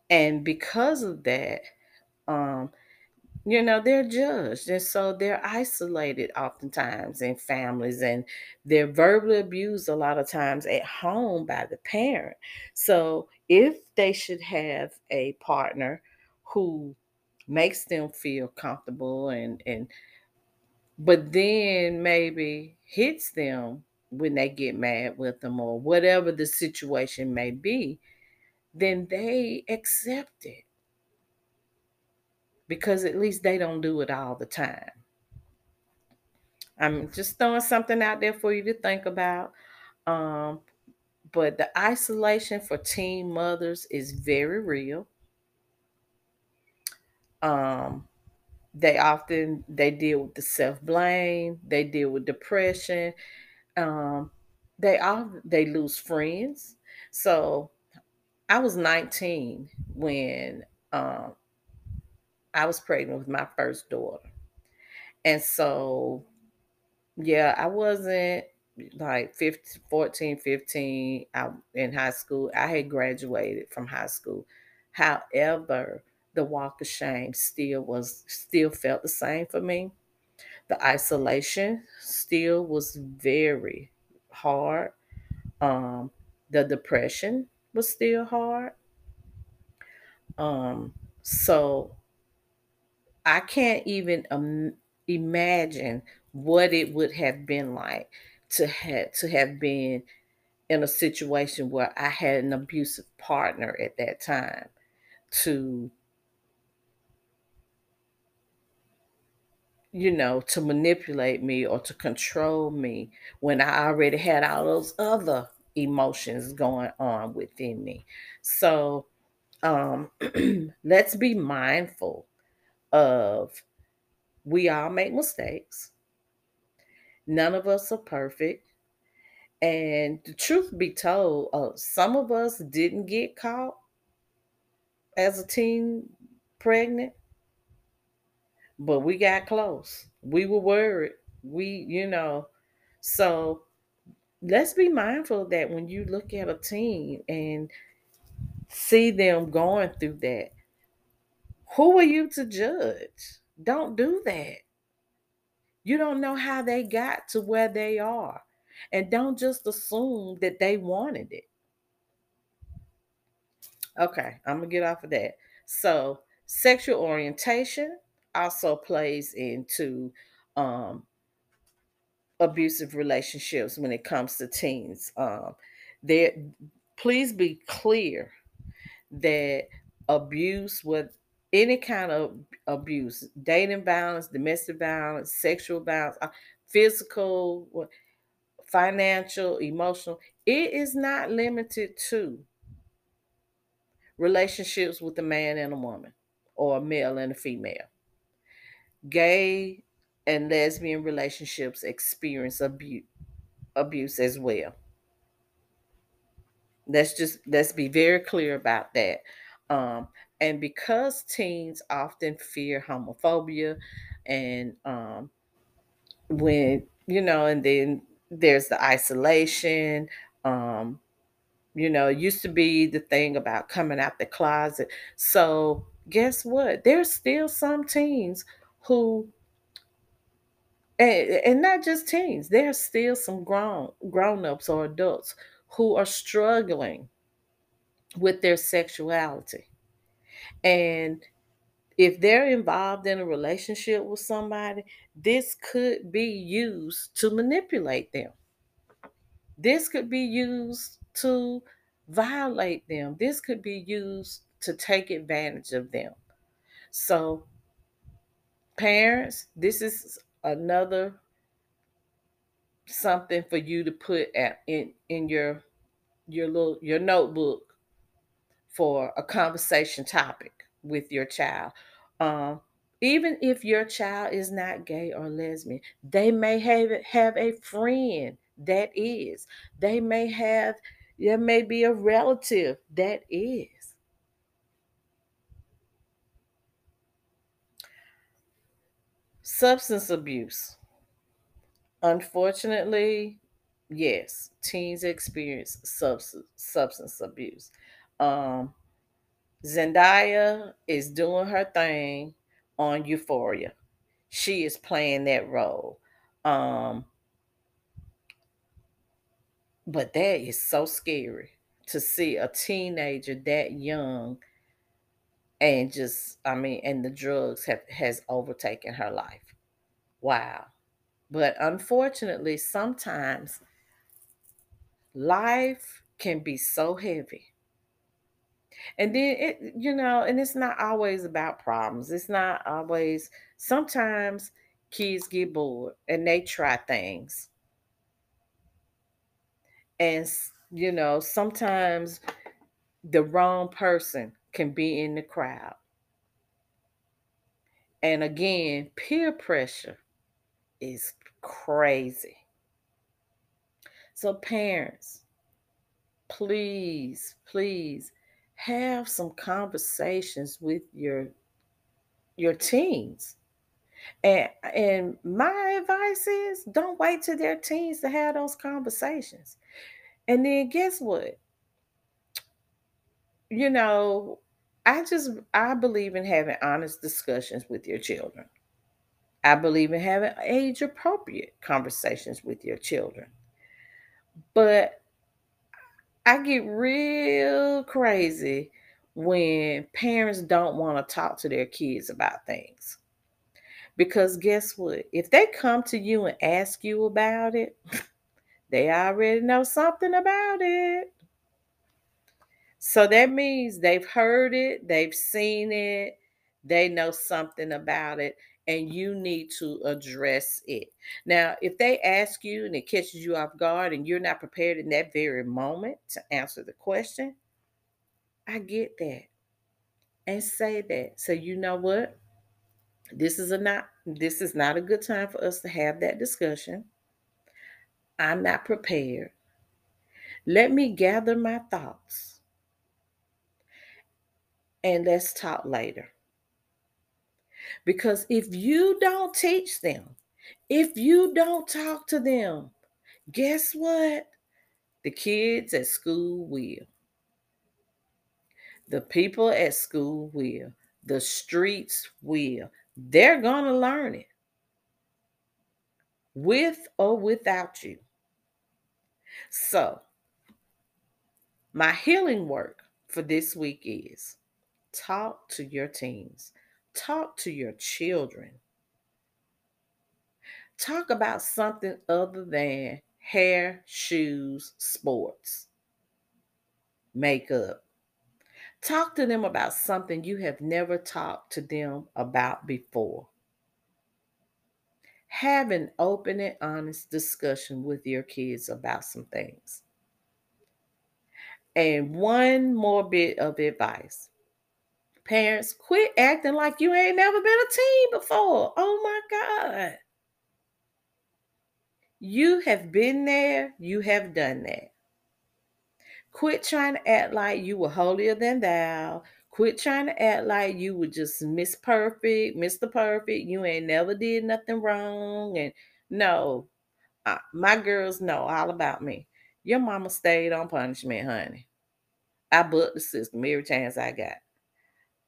and 0.09 0.43
because 0.43 1.03
of 1.03 1.23
that 1.23 1.61
um, 2.27 2.71
you 3.45 3.61
know 3.61 3.79
they're 3.81 4.07
judged 4.07 4.67
and 4.69 4.81
so 4.81 5.13
they're 5.13 5.45
isolated 5.45 6.31
oftentimes 6.35 7.21
in 7.21 7.35
families 7.35 8.01
and 8.01 8.25
they're 8.65 8.87
verbally 8.91 9.37
abused 9.39 9.87
a 9.87 9.95
lot 9.95 10.17
of 10.17 10.27
times 10.27 10.65
at 10.65 10.83
home 10.83 11.45
by 11.45 11.65
the 11.69 11.77
parent. 11.77 12.37
So 12.73 13.29
if 13.47 13.79
they 13.95 14.13
should 14.13 14.41
have 14.41 14.93
a 15.11 15.33
partner 15.33 16.01
who 16.43 16.95
makes 17.47 17.85
them 17.85 18.09
feel 18.09 18.47
comfortable 18.47 19.29
and 19.29 19.61
and 19.67 19.87
but 20.97 21.31
then 21.33 22.01
maybe 22.01 22.77
hits 22.83 23.31
them 23.31 23.83
when 24.09 24.35
they 24.35 24.49
get 24.49 24.75
mad 24.75 25.17
with 25.17 25.41
them 25.41 25.59
or 25.59 25.79
whatever 25.79 26.31
the 26.31 26.45
situation 26.45 27.33
may 27.33 27.51
be 27.51 27.99
then 28.73 29.07
they 29.09 29.65
accept 29.69 30.45
it 30.45 30.64
because 32.67 33.05
at 33.05 33.17
least 33.17 33.43
they 33.43 33.57
don't 33.57 33.81
do 33.81 34.01
it 34.01 34.09
all 34.11 34.35
the 34.35 34.45
time. 34.45 34.91
I'm 36.77 37.11
just 37.11 37.37
throwing 37.37 37.61
something 37.61 38.01
out 38.01 38.19
there 38.19 38.33
for 38.33 38.53
you 38.53 38.63
to 38.63 38.73
think 38.73 39.05
about. 39.05 39.53
Um, 40.07 40.61
but 41.31 41.57
the 41.57 41.77
isolation 41.77 42.61
for 42.61 42.77
teen 42.77 43.31
mothers 43.33 43.87
is 43.91 44.11
very 44.13 44.61
real. 44.61 45.07
Um, 47.41 48.07
they 48.73 48.97
often 48.97 49.65
they 49.69 49.91
deal 49.91 50.21
with 50.21 50.35
the 50.35 50.43
self 50.43 50.81
blame. 50.81 51.59
They 51.65 51.83
deal 51.85 52.11
with 52.11 52.25
depression. 52.25 53.13
Um, 53.77 54.31
they 54.79 54.99
all 54.99 55.31
they 55.45 55.65
lose 55.65 55.97
friends. 55.99 56.77
So 57.11 57.71
I 58.49 58.59
was 58.59 58.77
19 58.77 59.69
when 59.93 60.65
um, 60.93 61.35
I 62.55 62.67
was 62.67 62.81
pregnant 62.81 63.19
with 63.19 63.29
my 63.29 63.47
first 63.57 63.89
daughter. 63.91 64.31
And 65.23 65.41
so, 65.41 66.25
yeah, 67.17 67.55
I 67.57 67.67
wasn't 67.67 68.45
like 68.95 69.35
15, 69.35 69.83
14, 69.89 70.37
15 70.37 71.25
out 71.33 71.55
in 71.73 71.93
high 71.93 72.11
school. 72.11 72.51
I 72.55 72.67
had 72.67 72.89
graduated 72.89 73.69
from 73.71 73.87
high 73.87 74.07
school. 74.07 74.47
However, 74.91 76.03
the 76.33 76.43
walk 76.43 76.81
of 76.81 76.87
shame 76.87 77.33
still 77.33 77.81
was 77.81 78.23
still 78.27 78.69
felt 78.69 79.03
the 79.03 79.09
same 79.09 79.45
for 79.47 79.61
me. 79.61 79.91
The 80.67 80.83
isolation 80.85 81.85
still 81.99 82.65
was 82.65 82.95
very 82.95 83.91
hard. 84.31 84.93
Um, 85.61 86.11
the 86.49 86.63
depression 86.63 87.49
was 87.73 87.89
still 87.89 88.25
hard. 88.25 88.73
Um, 90.37 90.93
so 91.21 91.95
I 93.25 93.39
can't 93.39 93.85
even 93.87 94.25
imagine 95.07 96.03
what 96.31 96.73
it 96.73 96.93
would 96.93 97.13
have 97.13 97.45
been 97.45 97.73
like 97.73 98.09
to 98.51 98.67
have 98.67 99.11
to 99.13 99.29
have 99.29 99.59
been 99.59 100.03
in 100.69 100.83
a 100.83 100.87
situation 100.87 101.69
where 101.71 101.93
I 101.99 102.09
had 102.09 102.43
an 102.43 102.53
abusive 102.53 103.05
partner 103.17 103.77
at 103.81 103.97
that 103.97 104.21
time 104.21 104.69
to 105.43 105.91
you 109.91 110.11
know, 110.11 110.41
to 110.41 110.61
manipulate 110.61 111.41
me 111.41 111.65
or 111.65 111.79
to 111.79 111.93
control 111.93 112.69
me 112.69 113.11
when 113.39 113.61
I 113.61 113.85
already 113.87 114.17
had 114.17 114.43
all 114.43 114.65
those 114.65 114.93
other 114.99 115.49
emotions 115.75 116.53
going 116.53 116.91
on 116.99 117.33
within 117.33 117.83
me. 117.83 118.05
So, 118.41 119.05
um, 119.63 120.11
let's 120.83 121.15
be 121.15 121.35
mindful 121.35 122.27
of 122.95 123.61
we 124.45 124.69
all 124.69 124.89
make 124.89 125.13
mistakes. 125.13 125.91
None 127.27 127.55
of 127.55 127.67
us 127.67 127.91
are 127.91 127.97
perfect. 127.97 128.71
And 129.61 130.19
the 130.25 130.33
truth 130.33 130.77
be 130.77 130.91
told, 130.93 131.49
uh, 131.53 131.69
some 131.75 132.15
of 132.15 132.31
us 132.31 132.59
didn't 132.59 133.07
get 133.07 133.35
caught 133.35 133.75
as 135.17 135.39
a 135.39 135.47
teen 135.47 136.07
pregnant, 136.59 137.13
but 138.77 138.99
we 138.99 139.17
got 139.17 139.47
close. 139.47 140.05
We 140.21 140.45
were 140.45 140.59
worried. 140.59 141.13
We, 141.43 141.85
you 141.87 142.07
know, 142.07 142.47
so 143.01 143.63
let's 144.41 144.73
be 144.73 144.89
mindful 144.89 145.45
that 145.45 145.69
when 145.69 145.87
you 145.87 146.05
look 146.05 146.33
at 146.33 146.49
a 146.49 146.55
teen 146.55 147.23
and 147.27 147.71
see 148.69 149.11
them 149.11 149.49
going 149.49 149.91
through 149.99 150.19
that, 150.21 150.51
who 151.75 151.97
are 151.97 152.03
you 152.03 152.29
to 152.31 152.45
judge? 152.45 153.39
Don't 153.61 153.95
do 153.95 154.21
that. 154.25 154.57
You 155.83 155.97
don't 155.97 156.21
know 156.21 156.35
how 156.35 156.61
they 156.61 156.83
got 156.83 157.27
to 157.29 157.41
where 157.41 157.69
they 157.69 157.99
are. 157.99 158.41
And 158.91 159.09
don't 159.09 159.37
just 159.37 159.65
assume 159.67 160.37
that 160.41 160.59
they 160.59 160.77
wanted 160.77 161.31
it. 161.31 161.45
Okay, 163.99 164.35
I'm 164.45 164.57
going 164.57 164.69
to 164.69 164.73
get 164.73 164.83
off 164.83 165.03
of 165.03 165.09
that. 165.11 165.35
So, 165.65 166.19
sexual 166.45 166.99
orientation 166.99 167.97
also 168.33 168.75
plays 168.75 169.33
into 169.33 170.11
um, 170.57 171.03
abusive 172.39 172.95
relationships 172.95 173.77
when 173.77 173.91
it 173.91 174.03
comes 174.03 174.35
to 174.37 174.47
teens. 174.47 175.11
Um, 175.15 175.55
there, 176.03 176.33
please 176.97 177.31
be 177.31 177.61
clear 177.67 178.31
that 179.11 179.67
abuse 180.09 180.83
with 180.83 181.17
any 181.55 181.77
kind 181.77 182.11
of 182.11 182.39
abuse, 182.67 183.29
dating 183.41 183.85
violence, 183.85 184.27
domestic 184.27 184.79
violence, 184.79 185.33
sexual 185.33 185.79
violence, 185.81 186.17
uh, 186.21 186.29
physical, 186.67 187.89
financial, 188.65 189.57
emotional, 189.57 190.19
it 190.45 190.73
is 190.73 190.95
not 190.95 191.31
limited 191.31 191.97
to 192.09 192.45
relationships 194.17 195.01
with 195.01 195.17
a 195.19 195.21
man 195.21 195.57
and 195.57 195.73
a 195.73 195.77
woman 195.77 196.13
or 196.55 196.77
a 196.77 196.81
male 196.81 197.17
and 197.17 197.31
a 197.31 197.35
female. 197.35 197.87
Gay 199.09 199.83
and 200.27 200.49
lesbian 200.49 201.03
relationships 201.03 201.83
experience 201.83 202.61
abuse 202.61 203.05
abuse 203.75 204.19
as 204.19 204.39
well. 204.39 204.75
Let's 206.87 207.13
just 207.17 207.39
let's 207.47 207.71
be 207.73 207.87
very 207.87 208.19
clear 208.19 208.55
about 208.55 208.93
that. 208.93 209.21
Um, 209.69 210.09
and 210.41 210.59
because 210.59 211.23
teens 211.23 211.81
often 211.89 212.37
fear 212.37 212.83
homophobia 212.87 213.77
and 214.25 214.75
um, 214.85 215.29
when 216.29 216.87
you 217.07 217.21
know, 217.21 217.45
and 217.45 217.63
then 217.63 218.01
there's 218.31 218.67
the 218.67 218.83
isolation. 218.83 220.09
Um, 220.43 220.99
you 221.75 221.89
know, 221.89 222.07
it 222.07 222.17
used 222.17 222.41
to 222.43 222.47
be 222.47 222.87
the 222.87 222.99
thing 222.99 223.35
about 223.35 223.69
coming 223.69 223.99
out 223.99 224.17
the 224.17 224.25
closet. 224.25 224.89
So 225.15 225.85
guess 226.09 226.45
what? 226.45 226.83
There's 226.83 227.11
still 227.11 227.47
some 227.47 227.83
teens 227.83 228.45
who 228.81 229.27
and, 230.97 231.29
and 231.45 231.61
not 231.61 231.83
just 231.83 232.07
teens, 232.07 232.49
there's 232.49 232.79
still 232.79 233.15
some 233.15 233.43
grown 233.43 233.91
grown-ups 234.09 234.69
or 234.69 234.85
adults 234.85 235.35
who 235.69 235.95
are 235.95 236.05
struggling 236.05 237.09
with 238.17 238.41
their 238.41 238.57
sexuality. 238.57 239.65
And 240.63 241.23
if 241.97 242.19
they're 242.19 242.49
involved 242.49 243.07
in 243.07 243.19
a 243.19 243.25
relationship 243.25 244.03
with 244.03 244.19
somebody, 244.19 244.83
this 245.15 245.55
could 245.71 246.11
be 246.11 246.25
used 246.25 247.15
to 247.19 247.29
manipulate 247.33 248.11
them. 248.11 248.31
This 249.57 249.87
could 249.87 250.09
be 250.09 250.19
used 250.19 250.97
to 251.15 251.63
violate 252.09 252.87
them. 252.89 253.15
This 253.19 253.39
could 253.39 253.61
be 253.61 253.83
used 253.87 254.41
to 254.61 254.73
take 254.73 255.09
advantage 255.09 255.71
of 255.71 255.91
them. 255.91 256.13
So, 256.91 257.45
parents, 258.77 259.47
this 259.55 259.81
is 259.81 260.19
another 260.43 261.15
something 262.87 263.43
for 263.49 263.57
you 263.57 263.83
to 263.83 263.91
put 263.91 264.33
at, 264.35 264.59
in 264.67 264.93
in 265.09 265.27
your 265.29 265.63
your 266.27 266.47
little 266.47 266.77
your 266.81 266.99
notebook 266.99 267.74
for 268.75 269.13
a 269.15 269.23
conversation 269.23 270.03
topic 270.05 270.65
with 270.83 271.11
your 271.11 271.25
child. 271.25 271.71
Um, 272.19 272.61
even 273.01 273.37
if 273.41 273.63
your 273.63 273.85
child 273.85 274.33
is 274.33 274.51
not 274.51 274.85
gay 274.85 275.13
or 275.13 275.29
lesbian, 275.29 275.81
they 276.03 276.31
may 276.31 276.59
have 276.59 276.89
have 277.03 277.37
a 277.37 277.53
friend 277.53 278.37
that 278.57 278.91
is. 278.95 279.47
They 279.79 279.99
may 279.99 280.27
have 280.27 280.75
there 281.17 281.37
may 281.37 281.61
be 281.61 281.83
a 281.83 281.93
relative 281.93 282.77
that 282.95 283.23
is. 283.29 283.69
Substance 289.41 290.09
abuse. 290.09 290.77
Unfortunately, 292.01 293.39
yes, 293.89 294.51
teens 294.61 295.03
experience 295.03 295.79
substance 295.83 296.45
substance 296.55 297.21
abuse. 297.21 297.71
Um, 298.19 298.73
Zendaya 299.65 300.73
is 300.87 301.11
doing 301.11 301.47
her 301.47 301.65
thing 301.73 302.35
on 302.77 303.05
Euphoria. 303.05 303.73
She 304.29 304.63
is 304.63 304.77
playing 304.77 305.25
that 305.25 305.49
role. 305.49 305.99
Um, 306.45 307.05
but 309.87 310.13
that 310.13 310.41
is 310.41 310.61
so 310.61 310.85
scary 310.85 311.51
to 311.87 311.99
see 311.99 312.37
a 312.37 312.47
teenager 312.47 313.35
that 313.35 313.71
young 313.73 314.39
and 315.61 315.91
just 315.91 316.39
I 316.45 316.55
mean, 316.55 316.81
and 316.83 317.03
the 317.03 317.09
drugs 317.09 317.65
have 317.65 317.81
has 317.89 318.21
overtaken 318.29 318.93
her 318.95 319.11
life. 319.11 319.53
Wow. 320.21 320.67
But 321.31 321.55
unfortunately, 321.59 322.57
sometimes 322.57 323.61
life 325.13 326.03
can 326.19 326.39
be 326.41 326.57
so 326.57 326.95
heavy. 326.95 327.54
And 328.97 329.13
then 329.15 329.35
it, 329.37 329.73
you 329.77 329.93
know, 329.95 330.23
and 330.23 330.39
it's 330.39 330.55
not 330.55 330.79
always 330.79 331.25
about 331.25 331.59
problems. 331.59 332.11
It's 332.11 332.29
not 332.29 332.65
always, 332.65 333.29
sometimes 333.57 334.51
kids 334.91 335.27
get 335.27 335.53
bored 335.53 335.93
and 336.07 336.25
they 336.27 336.41
try 336.41 336.77
things. 336.77 337.49
And, 339.99 340.27
you 340.71 340.91
know, 340.91 341.19
sometimes 341.19 342.19
the 343.03 343.23
wrong 343.23 343.69
person 343.69 344.33
can 344.51 344.71
be 344.71 345.01
in 345.01 345.15
the 345.15 345.21
crowd. 345.21 345.75
And 348.03 348.23
again, 348.23 348.91
peer 348.95 349.31
pressure 349.31 349.97
is 350.79 351.13
crazy. 351.41 352.37
So, 354.13 354.35
parents, 354.35 355.23
please, 356.29 357.35
please 357.45 358.11
have 358.55 359.07
some 359.07 359.31
conversations 359.31 360.57
with 360.59 360.81
your 360.93 361.27
your 362.37 362.53
teens. 362.53 363.35
And 364.23 364.49
and 364.73 365.17
my 365.23 365.79
advice 365.81 366.27
is 366.27 366.63
don't 366.65 366.99
wait 366.99 367.23
till 367.23 367.37
their 367.37 367.55
teens 367.57 368.01
to 368.01 368.09
have 368.09 368.35
those 368.35 368.55
conversations. 368.55 369.57
And 370.27 370.45
then 370.45 370.69
guess 370.69 370.99
what? 370.99 371.37
You 373.49 373.69
know, 373.69 374.39
I 374.85 375.03
just 375.05 375.31
I 375.53 375.73
believe 375.75 376.15
in 376.15 376.25
having 376.25 376.57
honest 376.61 377.01
discussions 377.01 377.65
with 377.69 377.87
your 377.87 377.99
children. 377.99 378.45
I 379.43 379.55
believe 379.55 379.93
in 379.93 380.01
having 380.01 380.33
age 380.43 380.81
appropriate 380.81 381.55
conversations 381.61 382.43
with 382.43 382.65
your 382.65 382.77
children. 382.77 383.27
But 384.53 385.01
I 386.25 386.41
get 386.41 386.65
real 386.65 387.83
crazy 387.83 388.71
when 389.13 389.87
parents 389.93 390.41
don't 390.41 390.75
want 390.77 391.07
to 391.07 391.13
talk 391.13 391.37
to 391.39 391.49
their 391.49 391.67
kids 391.67 392.09
about 392.09 392.45
things. 392.45 392.97
Because 393.95 394.35
guess 394.37 394.77
what? 394.77 395.05
If 395.13 395.29
they 395.29 395.47
come 395.47 395.83
to 395.83 395.97
you 395.97 396.25
and 396.25 396.35
ask 396.41 396.83
you 396.83 397.05
about 397.05 397.55
it, 397.55 397.77
they 398.69 398.89
already 398.89 399.41
know 399.41 399.63
something 399.63 400.13
about 400.13 400.57
it. 400.61 401.13
So 402.79 403.07
that 403.07 403.31
means 403.31 403.79
they've 403.79 404.05
heard 404.05 404.53
it, 404.53 404.87
they've 404.87 405.13
seen 405.13 405.71
it, 405.71 406.19
they 406.63 406.89
know 406.89 407.11
something 407.11 407.71
about 407.71 408.19
it, 408.19 408.37
and 408.67 408.93
you 408.93 409.13
need 409.15 409.51
to 409.59 409.79
address 409.85 410.61
it. 410.65 410.91
Now, 411.25 411.55
if 411.61 411.77
they 411.77 411.99
ask 411.99 412.43
you 412.43 412.65
and 412.65 412.75
it 412.75 412.87
catches 412.87 413.15
you 413.15 413.35
off 413.35 413.57
guard 413.57 413.93
and 413.93 414.07
you're 414.07 414.19
not 414.19 414.39
prepared 414.39 414.77
in 414.77 414.89
that 414.89 415.13
very 415.13 415.43
moment 415.43 415.97
to 416.09 416.33
answer 416.33 416.63
the 416.63 416.73
question, 416.73 417.35
I 418.47 418.59
get 418.59 418.97
that. 418.99 419.23
And 420.27 420.43
say 420.43 420.81
that. 420.81 421.19
So 421.19 421.31
you 421.33 421.55
know 421.55 421.75
what? 421.75 422.17
This 423.11 423.37
is 423.37 423.51
a 423.51 423.57
not 423.57 423.87
this 424.07 424.41
is 424.41 424.55
not 424.55 424.77
a 424.77 424.81
good 424.81 425.03
time 425.03 425.27
for 425.27 425.43
us 425.43 425.59
to 425.61 425.69
have 425.69 425.99
that 425.99 426.17
discussion. 426.17 426.85
I'm 428.17 428.41
not 428.41 428.65
prepared. 428.65 429.31
Let 430.47 430.71
me 430.71 430.89
gather 430.89 431.35
my 431.35 431.59
thoughts. 431.69 432.39
And 434.83 435.05
let's 435.05 435.33
talk 435.33 435.63
later. 435.65 436.14
Because 437.83 438.25
if 438.29 438.53
you 438.53 438.97
don't 438.99 439.33
teach 439.33 439.81
them, 439.81 440.03
if 440.69 440.95
you 440.95 441.33
don't 441.33 441.67
talk 441.67 442.07
to 442.07 442.19
them, 442.19 442.69
guess 443.31 443.73
what? 443.73 444.27
The 445.03 445.11
kids 445.11 445.73
at 445.73 445.87
school 445.87 446.45
will. 446.47 446.85
The 448.89 449.01
people 449.01 449.49
at 449.49 449.73
school 449.73 450.29
will. 450.33 450.71
The 451.03 451.19
streets 451.19 452.09
will. 452.21 452.69
They're 452.97 453.41
going 453.41 453.65
to 453.65 453.77
learn 453.77 454.15
it 454.15 454.27
with 456.33 456.87
or 456.97 457.17
without 457.17 457.83
you. 457.83 457.97
So, 459.49 460.01
my 461.73 461.91
healing 461.91 462.47
work 462.47 462.83
for 463.07 463.21
this 463.21 463.55
week 463.55 463.81
is 463.83 464.37
talk 464.93 465.49
to 465.49 465.63
your 465.63 465.87
teens, 465.87 466.51
talk 466.95 467.37
to 467.37 467.51
your 467.51 467.73
children. 467.73 468.59
Talk 470.77 471.09
about 471.09 471.41
something 471.41 471.97
other 472.09 472.45
than 472.45 473.01
hair, 473.19 473.83
shoes, 473.85 474.73
sports, 474.77 475.67
makeup. 477.13 477.85
Talk 478.81 479.15
to 479.15 479.25
them 479.25 479.43
about 479.43 479.73
something 479.73 480.23
you 480.23 480.37
have 480.37 480.61
never 480.61 480.97
talked 480.97 481.51
to 481.53 481.61
them 481.61 482.07
about 482.15 482.67
before. 482.67 483.27
Have 485.27 485.71
an 485.71 485.91
open 485.99 486.39
and 486.39 486.57
honest 486.61 487.11
discussion 487.11 487.83
with 487.83 488.07
your 488.07 488.23
kids 488.23 488.69
about 488.69 489.03
some 489.05 489.25
things. 489.25 489.83
And 491.75 492.15
one 492.15 492.73
more 492.73 493.07
bit 493.09 493.37
of 493.39 493.59
advice 493.59 494.29
parents, 495.25 495.73
quit 495.73 496.11
acting 496.17 496.53
like 496.53 496.79
you 496.79 496.93
ain't 496.93 497.17
never 497.17 497.41
been 497.41 497.51
a 497.53 497.73
teen 497.73 498.19
before. 498.19 498.73
Oh 498.77 498.99
my 499.03 499.21
God. 499.37 499.97
You 502.19 502.61
have 502.61 502.91
been 502.91 503.25
there, 503.25 503.73
you 503.77 504.01
have 504.01 504.33
done 504.33 504.63
that. 504.63 504.91
Quit 506.31 506.63
trying 506.63 506.95
to 506.95 507.07
act 507.07 507.33
like 507.33 507.63
you 507.63 507.77
were 507.77 507.89
holier 507.89 508.35
than 508.35 508.59
thou. 508.59 509.23
Quit 509.51 509.77
trying 509.77 510.07
to 510.07 510.21
act 510.21 510.45
like 510.47 510.75
you 510.77 510.95
were 510.95 511.07
just 511.07 511.41
Miss 511.41 511.75
Perfect, 511.75 512.57
Mr. 512.57 512.91
Perfect. 512.91 513.47
You 513.47 513.63
ain't 513.63 513.85
never 513.85 514.13
did 514.15 514.43
nothing 514.43 514.81
wrong. 514.81 515.57
And 515.57 515.71
no, 516.09 516.67
uh, 517.25 517.37
my 517.53 517.77
girls 517.77 518.21
know 518.21 518.39
all 518.43 518.69
about 518.69 519.01
me. 519.01 519.27
Your 519.63 519.79
mama 519.79 520.09
stayed 520.09 520.51
on 520.51 520.67
punishment, 520.67 521.27
honey. 521.27 521.67
I 522.51 522.63
booked 522.63 522.95
the 522.95 522.99
system 522.99 523.45
every 523.45 523.63
chance 523.63 523.97
I 523.97 524.11
got. 524.11 524.35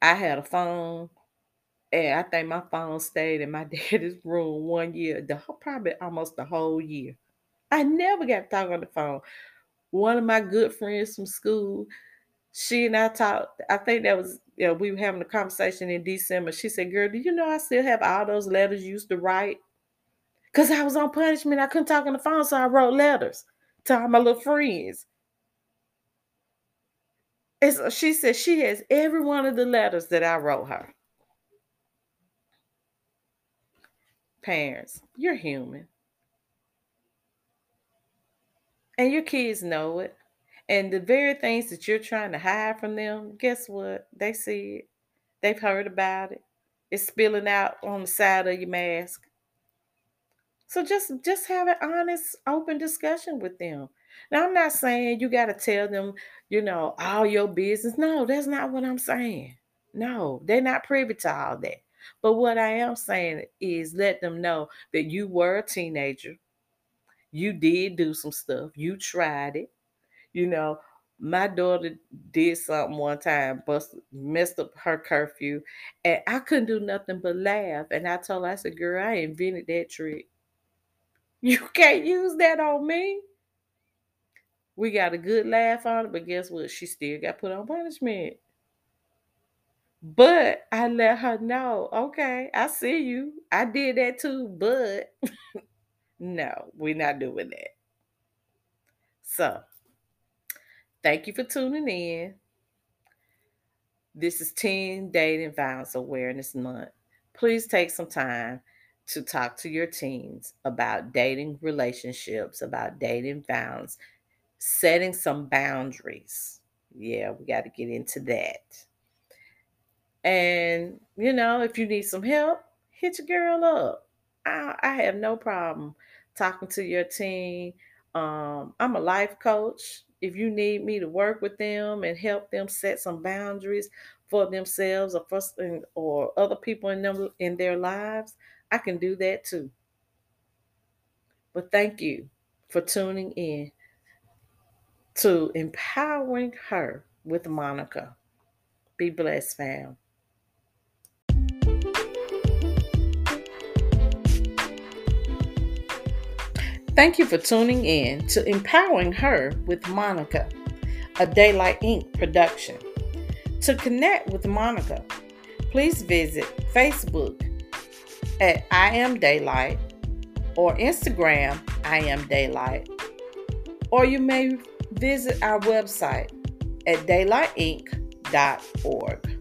I 0.02 0.14
had 0.14 0.38
a 0.40 0.44
phone, 0.44 1.10
and 1.92 2.20
I 2.20 2.24
think 2.24 2.48
my 2.50 2.62
phone 2.72 3.00
stayed 3.00 3.42
in 3.42 3.52
my 3.52 3.64
daddy's 3.92 4.24
room 4.26 4.64
one 4.66 4.94
year, 4.94 5.22
the 5.22 5.42
probably 5.62 5.94
almost 6.02 6.36
the 6.36 6.46
whole 6.46 6.82
year. 6.82 7.16
I 7.72 7.84
never 7.84 8.26
got 8.26 8.42
to 8.42 8.50
talk 8.50 8.72
on 8.72 8.82
the 8.82 8.88
phone. 8.88 9.22
One 9.92 10.18
of 10.18 10.24
my 10.24 10.42
good 10.42 10.74
friends 10.74 11.16
from 11.16 11.26
school, 11.26 11.88
she 12.54 12.88
and 12.88 12.98
I 12.98 13.10
talked. 13.10 13.62
I 13.70 13.78
think 13.78 14.04
that 14.04 14.18
was 14.18 14.40
you 14.58 14.68
know, 14.68 14.74
we 14.74 14.92
were 14.92 14.98
having 14.98 15.22
a 15.22 15.26
conversation 15.26 15.90
in 15.90 16.04
December. 16.04 16.52
She 16.52 16.70
said, 16.70 16.92
Girl, 16.92 17.10
do 17.10 17.18
you 17.20 17.32
know 17.34 17.48
I 17.48 17.58
still 17.60 17.84
have 17.84 18.02
all 18.02 18.26
those 18.26 18.48
letters 18.48 18.84
you 18.84 18.92
used 18.94 19.10
to 19.10 19.18
write? 19.18 19.60
Because 20.52 20.72
I 20.72 20.84
was 20.84 20.96
on 20.96 21.12
punishment. 21.12 21.62
I 21.62 21.68
couldn't 21.68 21.88
talk 21.88 22.06
on 22.06 22.14
the 22.14 22.20
phone, 22.20 22.44
so 22.46 22.58
I 22.58 22.68
wrote 22.68 22.94
letters 22.94 23.46
to 23.86 24.00
all 24.02 24.08
my 24.08 24.20
little 24.20 24.42
friends. 24.42 25.06
And 27.62 27.74
so 27.74 27.90
she 27.90 28.14
said 28.14 28.36
she 28.36 28.60
has 28.62 28.84
every 28.90 29.22
one 29.22 29.46
of 29.46 29.56
the 29.56 29.66
letters 29.66 30.08
that 30.08 30.24
I 30.24 30.38
wrote 30.38 30.66
her. 30.66 30.94
Parents, 34.44 35.02
you're 35.16 35.36
human. 35.36 35.88
And 38.98 39.12
your 39.12 39.24
kids 39.24 39.64
know 39.64 40.00
it. 40.00 40.16
And 40.70 40.92
the 40.92 41.00
very 41.00 41.34
things 41.34 41.70
that 41.70 41.88
you're 41.88 42.00
trying 42.00 42.32
to 42.34 42.40
hide 42.40 42.80
from 42.80 42.96
them, 42.96 43.38
guess 43.40 43.68
what? 43.68 44.08
They 44.16 44.34
see 44.34 44.78
it. 44.78 44.90
They've 45.42 45.60
heard 45.60 45.88
about 45.88 46.32
it. 46.32 46.42
It's 46.92 47.08
spilling 47.08 47.48
out 47.48 47.78
on 47.84 48.02
the 48.02 48.08
side 48.08 48.48
of 48.48 48.60
your 48.60 48.70
mask. 48.70 49.28
So 50.68 50.84
just 50.84 51.12
just 51.24 51.48
have 51.48 51.68
an 51.68 51.76
honest, 51.82 52.36
open 52.46 52.78
discussion 52.78 53.40
with 53.40 53.58
them. 53.58 53.90
Now 54.32 54.46
I'm 54.46 54.54
not 54.54 54.74
saying 54.74 55.20
you 55.20 55.30
got 55.30 55.48
to 55.48 55.54
tell 55.54 55.88
them, 55.88 56.14
you 56.50 56.62
know, 56.62 56.96
all 57.00 57.26
your 57.26 57.48
business. 57.48 57.98
No, 57.98 58.26
that's 58.26 58.48
not 58.48 58.72
what 58.72 58.84
I'm 58.86 59.00
saying. 59.00 59.56
No, 59.94 60.42
they're 60.46 60.62
not 60.62 60.84
privy 60.84 61.14
to 61.16 61.34
all 61.34 61.58
that. 61.58 61.78
But 62.22 62.34
what 62.34 62.58
I 62.58 62.70
am 62.80 62.96
saying 62.96 63.46
is 63.60 63.94
let 63.94 64.22
them 64.22 64.42
know 64.42 64.70
that 64.94 65.04
you 65.06 65.28
were 65.28 65.58
a 65.58 65.66
teenager. 65.66 66.36
You 67.32 67.54
did 67.54 67.96
do 67.98 68.14
some 68.14 68.32
stuff. 68.32 68.72
You 68.76 68.98
tried 68.98 69.56
it. 69.58 69.72
You 70.34 70.48
know, 70.48 70.80
my 71.20 71.48
daughter 71.48 71.98
did 72.32 72.58
something 72.58 72.98
one 72.98 73.20
time, 73.20 73.64
bust 73.66 73.96
messed 74.12 74.60
up 74.60 74.72
her 74.78 74.98
curfew, 74.98 75.62
and 76.06 76.22
I 76.28 76.40
couldn't 76.40 76.68
do 76.68 76.80
nothing 76.80 77.20
but 77.22 77.36
laugh. 77.36 77.88
And 77.92 78.08
I 78.08 78.18
told 78.18 78.46
her, 78.46 78.52
I 78.52 78.56
said, 78.56 78.78
"Girl, 78.78 79.04
I 79.06 79.14
invented 79.16 79.68
that 79.68 79.90
trick. 79.90 80.28
You 81.42 81.60
can't 81.74 82.06
use 82.06 82.36
that 82.38 82.60
on 82.60 82.86
me." 82.88 83.22
We 84.78 84.92
got 84.92 85.14
a 85.14 85.20
good 85.20 85.48
laugh 85.48 85.86
on 85.86 86.06
it, 86.08 86.14
but 86.14 86.26
guess 86.28 86.52
what? 86.52 86.72
She 86.72 86.86
still 86.86 87.20
got 87.20 87.40
put 87.40 87.52
on 87.52 87.68
punishment. 87.68 88.38
But 90.02 90.68
I 90.72 90.88
let 90.88 91.20
her 91.20 91.40
know, 91.40 91.90
okay, 91.92 92.50
I 92.54 92.68
see 92.68 93.00
you. 93.04 93.34
I 93.52 93.66
did 93.66 93.98
that 93.98 94.20
too, 94.20 94.48
but 94.48 95.14
no, 96.20 96.72
we're 96.76 96.96
not 96.96 97.20
doing 97.20 97.50
that. 97.50 97.76
So 99.24 99.62
Thank 101.04 101.28
you 101.28 101.34
for 101.34 101.44
tuning 101.44 101.88
in. 101.88 102.36
This 104.16 104.42
is 104.42 104.52
Teen 104.52 105.12
Dating 105.12 105.54
Violence 105.54 105.96
Awareness 105.96 106.56
Month. 106.56 106.90
Please 107.34 107.68
take 107.68 107.92
some 107.92 108.08
time 108.08 108.62
to 109.08 109.22
talk 109.22 109.56
to 109.60 109.70
your 109.70 109.86
teens 109.88 110.56
about 110.66 111.14
dating 111.14 111.60
relationships, 111.62 112.62
about 112.62 113.00
dating 113.00 113.46
violence, 113.48 113.98
setting 114.58 115.14
some 115.14 115.48
boundaries. 115.48 116.62
Yeah, 116.96 117.32
we 117.32 117.46
got 117.46 117.64
to 117.64 117.70
get 117.70 117.90
into 117.90 118.20
that. 118.22 118.86
And, 120.24 121.00
you 121.16 121.34
know, 121.34 121.62
if 121.62 121.78
you 121.78 121.86
need 121.86 122.04
some 122.04 122.24
help, 122.24 122.62
hit 122.90 123.20
your 123.20 123.28
girl 123.28 123.64
up. 123.64 124.08
I, 124.46 124.76
I 124.82 124.94
have 125.04 125.16
no 125.16 125.38
problem 125.38 125.96
talking 126.36 126.68
to 126.70 126.84
your 126.84 127.04
team. 127.04 127.74
Um, 128.16 128.74
I'm 128.80 128.96
a 128.96 129.00
life 129.00 129.40
coach 129.40 130.04
if 130.22 130.36
you 130.36 130.50
need 130.50 130.84
me 130.84 131.00
to 131.00 131.08
work 131.08 131.42
with 131.42 131.58
them 131.58 132.04
and 132.04 132.18
help 132.18 132.50
them 132.52 132.68
set 132.68 133.00
some 133.00 133.22
boundaries 133.22 133.90
for 134.30 134.50
themselves 134.50 135.16
or 135.16 135.26
for 135.30 135.40
or 135.96 136.38
other 136.38 136.56
people 136.56 136.90
in 136.90 137.02
them 137.02 137.30
in 137.40 137.56
their 137.58 137.78
lives, 137.78 138.36
I 138.72 138.80
can 138.80 138.98
do 138.98 139.16
that 139.18 139.46
too. 139.46 139.70
But 141.54 141.72
thank 141.72 142.02
you 142.02 142.30
for 142.70 142.82
tuning 142.82 143.32
in 143.34 143.72
to 145.18 145.52
empowering 145.56 146.54
her 146.70 147.04
with 147.26 147.48
Monica. 147.48 148.16
Be 148.98 149.10
blessed, 149.10 149.58
fam. 149.58 149.98
Thank 156.96 157.20
you 157.20 157.26
for 157.26 157.38
tuning 157.38 157.86
in 157.86 158.28
to 158.30 158.44
Empowering 158.48 159.12
Her 159.12 159.54
with 159.68 159.88
Monica, 159.88 160.50
a 161.20 161.28
Daylight 161.28 161.80
Inc. 161.82 162.12
production. 162.14 162.78
To 163.62 163.76
connect 163.76 164.32
with 164.32 164.48
Monica, 164.48 165.04
please 165.72 166.02
visit 166.02 166.46
Facebook 166.74 167.40
at 168.40 168.66
I 168.72 168.96
Am 168.96 169.20
Daylight 169.20 169.78
or 170.56 170.76
Instagram 170.78 171.60
I 171.84 172.00
Am 172.00 172.26
Daylight, 172.28 172.90
or 173.92 174.06
you 174.06 174.20
may 174.20 174.58
visit 174.92 175.42
our 175.44 175.60
website 175.62 176.32
at 176.88 177.06
daylightinc.org. 177.06 179.37